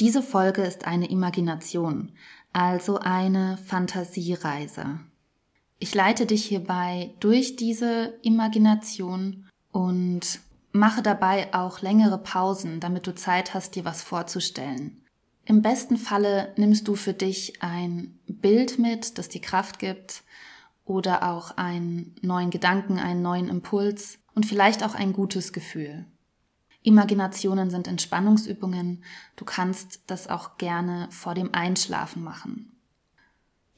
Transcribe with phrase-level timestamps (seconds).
[0.00, 2.12] Diese Folge ist eine Imagination,
[2.52, 5.00] also eine Fantasiereise.
[5.80, 10.40] Ich leite dich hierbei durch diese Imagination und
[10.70, 15.02] mache dabei auch längere Pausen, damit du Zeit hast, dir was vorzustellen.
[15.44, 20.22] Im besten Falle nimmst du für dich ein Bild mit, das dir Kraft gibt
[20.84, 26.06] oder auch einen neuen Gedanken, einen neuen Impuls und vielleicht auch ein gutes Gefühl.
[26.82, 29.04] Imaginationen sind Entspannungsübungen.
[29.36, 32.72] Du kannst das auch gerne vor dem Einschlafen machen.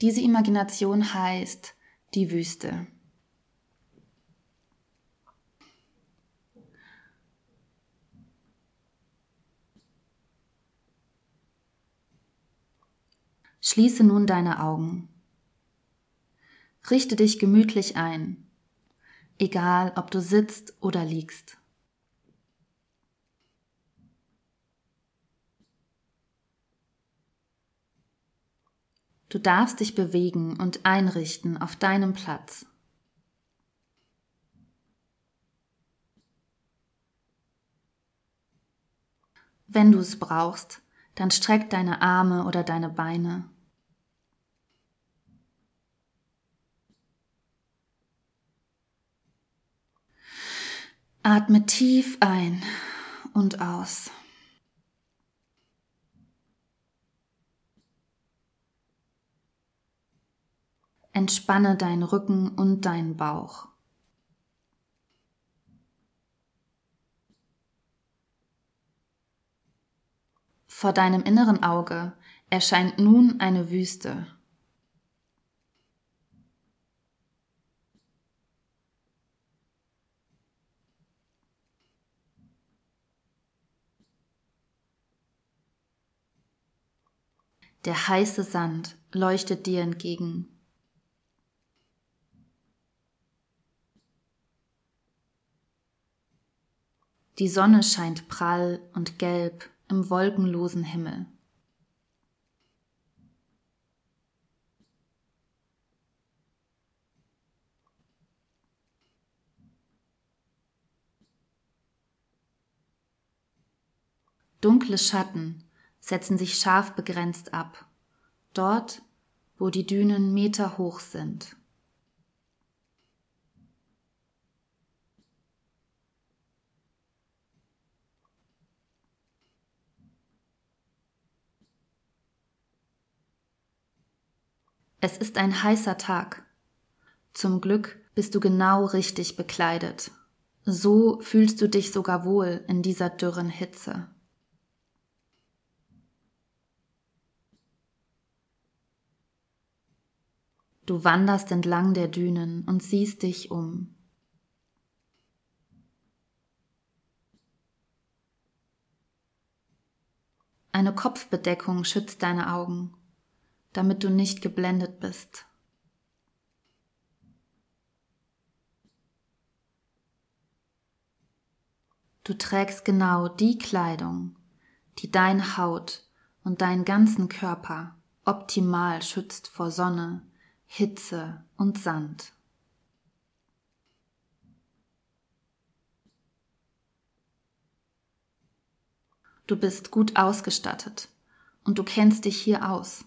[0.00, 1.74] Diese Imagination heißt
[2.14, 2.86] die Wüste.
[13.62, 15.08] Schließe nun deine Augen.
[16.90, 18.48] Richte dich gemütlich ein,
[19.38, 21.59] egal ob du sitzt oder liegst.
[29.30, 32.66] Du darfst dich bewegen und einrichten auf deinem Platz.
[39.68, 40.82] Wenn du es brauchst,
[41.14, 43.48] dann streck deine Arme oder deine Beine.
[51.22, 52.60] Atme tief ein
[53.32, 54.10] und aus.
[61.12, 63.68] Entspanne deinen Rücken und deinen Bauch.
[70.66, 72.12] Vor deinem inneren Auge
[72.48, 74.26] erscheint nun eine Wüste.
[87.84, 90.59] Der heiße Sand leuchtet dir entgegen.
[97.40, 101.24] Die Sonne scheint prall und gelb im wolkenlosen Himmel.
[114.60, 115.64] Dunkle Schatten
[115.98, 117.86] setzen sich scharf begrenzt ab,
[118.52, 119.00] dort,
[119.56, 121.56] wo die Dünen meterhoch sind.
[135.02, 136.44] Es ist ein heißer Tag.
[137.32, 140.10] Zum Glück bist du genau richtig bekleidet.
[140.64, 144.08] So fühlst du dich sogar wohl in dieser dürren Hitze.
[150.84, 153.94] Du wanderst entlang der Dünen und siehst dich um.
[160.72, 162.94] Eine Kopfbedeckung schützt deine Augen
[163.72, 165.46] damit du nicht geblendet bist.
[172.24, 174.36] Du trägst genau die Kleidung,
[174.98, 176.04] die deine Haut
[176.44, 180.22] und deinen ganzen Körper optimal schützt vor Sonne,
[180.66, 182.32] Hitze und Sand.
[189.46, 191.08] Du bist gut ausgestattet
[191.64, 193.04] und du kennst dich hier aus.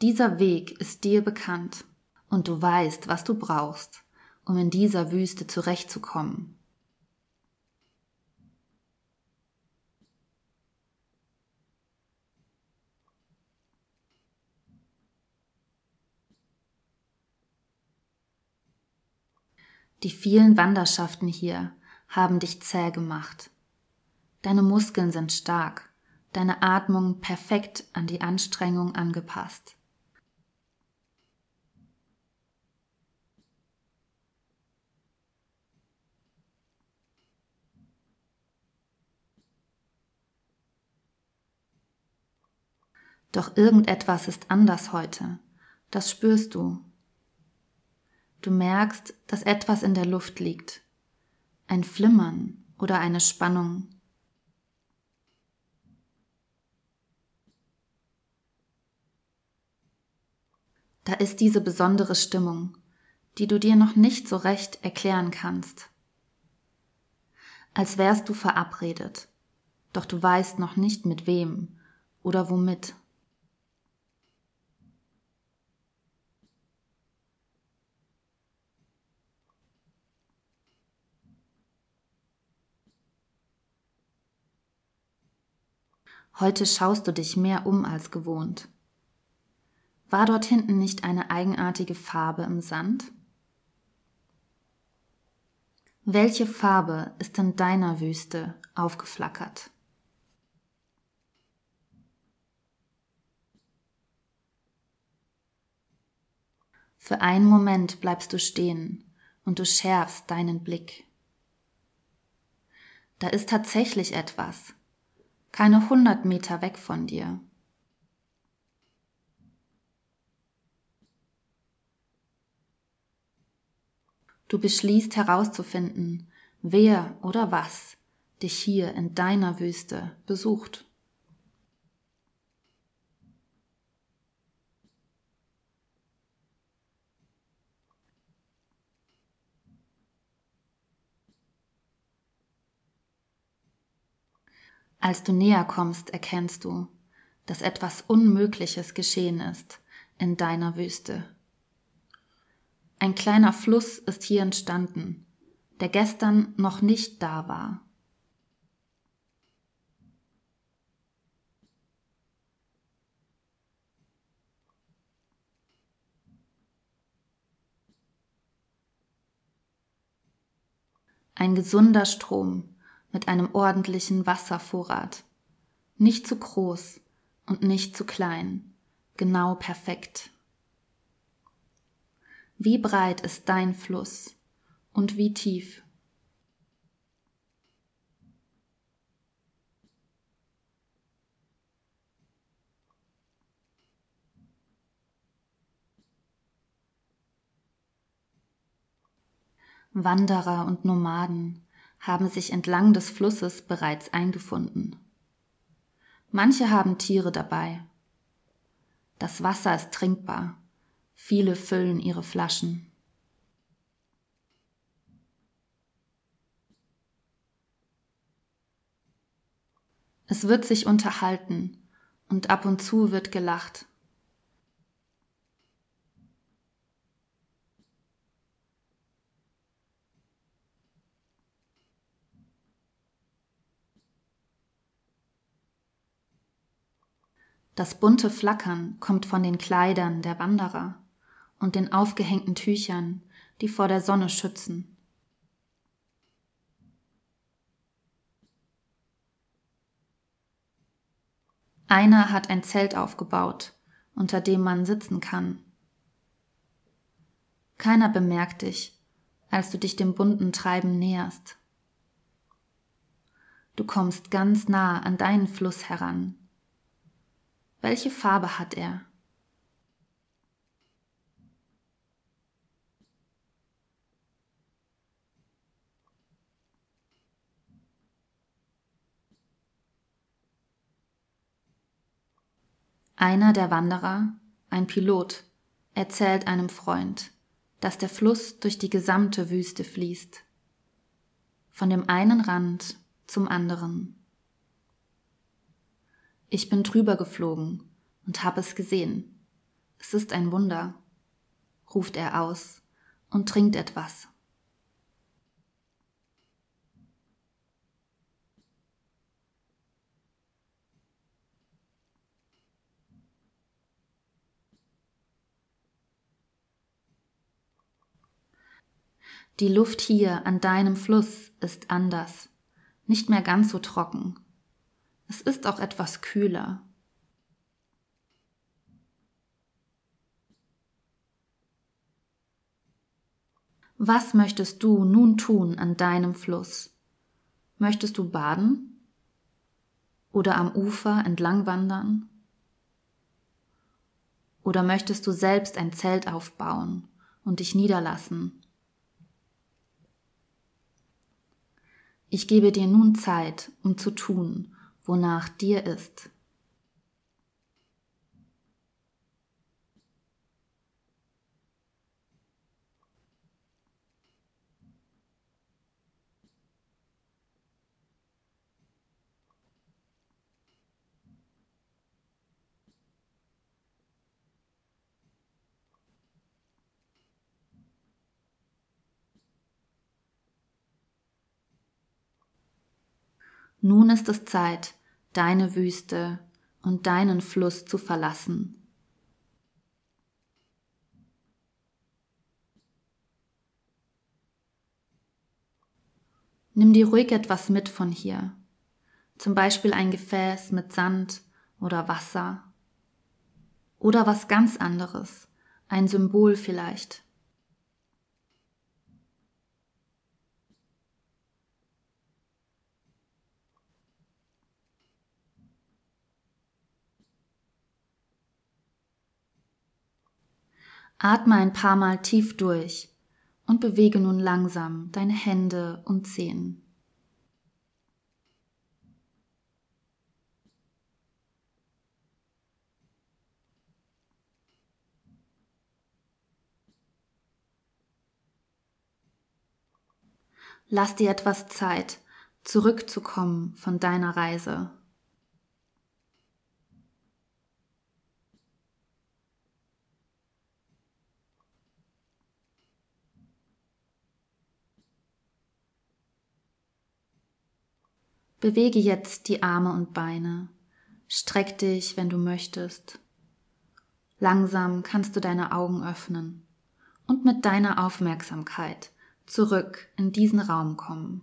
[0.00, 1.84] Dieser Weg ist dir bekannt
[2.28, 4.04] und du weißt, was du brauchst,
[4.44, 6.56] um in dieser Wüste zurechtzukommen.
[20.04, 21.74] Die vielen Wanderschaften hier
[22.06, 23.50] haben dich zäh gemacht.
[24.42, 25.92] Deine Muskeln sind stark,
[26.32, 29.77] deine Atmung perfekt an die Anstrengung angepasst.
[43.32, 45.38] Doch irgendetwas ist anders heute.
[45.90, 46.84] Das spürst du.
[48.40, 50.82] Du merkst, dass etwas in der Luft liegt.
[51.66, 53.88] Ein Flimmern oder eine Spannung.
[61.04, 62.76] Da ist diese besondere Stimmung,
[63.38, 65.90] die du dir noch nicht so recht erklären kannst.
[67.72, 69.28] Als wärst du verabredet,
[69.92, 71.78] doch du weißt noch nicht mit wem
[72.22, 72.94] oder womit.
[86.40, 88.68] Heute schaust du dich mehr um als gewohnt.
[90.08, 93.10] War dort hinten nicht eine eigenartige Farbe im Sand?
[96.04, 99.70] Welche Farbe ist in deiner Wüste aufgeflackert?
[106.96, 109.12] Für einen Moment bleibst du stehen
[109.44, 111.04] und du schärfst deinen Blick.
[113.18, 114.74] Da ist tatsächlich etwas,
[115.52, 117.40] keine hundert Meter weg von dir.
[124.48, 126.30] Du beschließt herauszufinden,
[126.62, 127.98] wer oder was
[128.42, 130.87] dich hier in deiner Wüste besucht.
[145.00, 146.88] Als du näher kommst, erkennst du,
[147.46, 149.80] dass etwas Unmögliches geschehen ist
[150.18, 151.24] in deiner Wüste.
[152.98, 155.24] Ein kleiner Fluss ist hier entstanden,
[155.78, 157.80] der gestern noch nicht da war.
[171.36, 172.74] Ein gesunder Strom,
[173.12, 175.24] mit einem ordentlichen Wasservorrat.
[175.96, 177.00] Nicht zu groß
[177.46, 178.74] und nicht zu klein,
[179.16, 180.30] genau perfekt.
[182.58, 184.34] Wie breit ist dein Fluss
[184.92, 185.82] und wie tief?
[199.92, 201.66] Wanderer und Nomaden,
[202.00, 204.96] haben sich entlang des Flusses bereits eingefunden.
[206.30, 207.82] Manche haben Tiere dabei.
[209.18, 210.62] Das Wasser ist trinkbar.
[211.14, 212.88] Viele füllen ihre Flaschen.
[220.30, 221.88] Es wird sich unterhalten
[222.28, 223.87] und ab und zu wird gelacht.
[237.78, 241.00] Das bunte Flackern kommt von den Kleidern der Wanderer
[241.60, 243.22] und den aufgehängten Tüchern,
[243.60, 244.96] die vor der Sonne schützen.
[251.86, 253.74] Einer hat ein Zelt aufgebaut,
[254.16, 255.62] unter dem man sitzen kann.
[257.76, 259.00] Keiner bemerkt dich,
[259.50, 261.58] als du dich dem bunten Treiben näherst.
[263.76, 266.37] Du kommst ganz nah an deinen Fluss heran
[267.88, 269.00] welche Farbe hat er?
[283.16, 284.34] Einer der Wanderer,
[284.68, 285.44] ein Pilot,
[285.94, 287.30] erzählt einem Freund,
[287.80, 290.44] dass der Fluss durch die gesamte Wüste fließt,
[291.70, 294.17] von dem einen Rand zum anderen.
[296.50, 297.82] Ich bin drüber geflogen
[298.26, 299.44] und hab es gesehen.
[299.98, 300.94] Es ist ein Wunder,
[301.94, 302.80] ruft er aus
[303.28, 304.28] und trinkt etwas.
[319.60, 322.48] Die Luft hier an deinem Fluss ist anders,
[323.06, 324.38] nicht mehr ganz so trocken,
[325.28, 326.82] es ist auch etwas kühler.
[333.98, 336.96] Was möchtest du nun tun an deinem Fluss?
[337.78, 339.04] Möchtest du baden?
[340.32, 342.28] Oder am Ufer entlang wandern?
[344.62, 347.08] Oder möchtest du selbst ein Zelt aufbauen
[347.44, 348.62] und dich niederlassen?
[352.30, 354.76] Ich gebe dir nun Zeit, um zu tun,
[355.08, 356.30] wonach dir ist.
[383.80, 384.97] Nun ist es Zeit,
[385.38, 386.40] deine Wüste
[386.82, 388.74] und deinen Fluss zu verlassen.
[396.74, 398.52] Nimm dir ruhig etwas mit von hier,
[399.36, 401.42] zum Beispiel ein Gefäß mit Sand
[401.78, 402.64] oder Wasser
[404.00, 405.46] oder was ganz anderes,
[405.86, 407.22] ein Symbol vielleicht.
[421.20, 423.08] Atme ein paar Mal tief durch
[423.66, 426.84] und bewege nun langsam deine Hände und Zehen.
[440.90, 442.18] Lass dir etwas Zeit,
[442.62, 444.97] zurückzukommen von deiner Reise.
[458.60, 460.68] Bewege jetzt die Arme und Beine.
[461.28, 463.20] Streck dich, wenn du möchtest.
[464.40, 466.66] Langsam kannst du deine Augen öffnen
[467.28, 469.12] und mit deiner Aufmerksamkeit
[469.46, 471.42] zurück in diesen Raum kommen.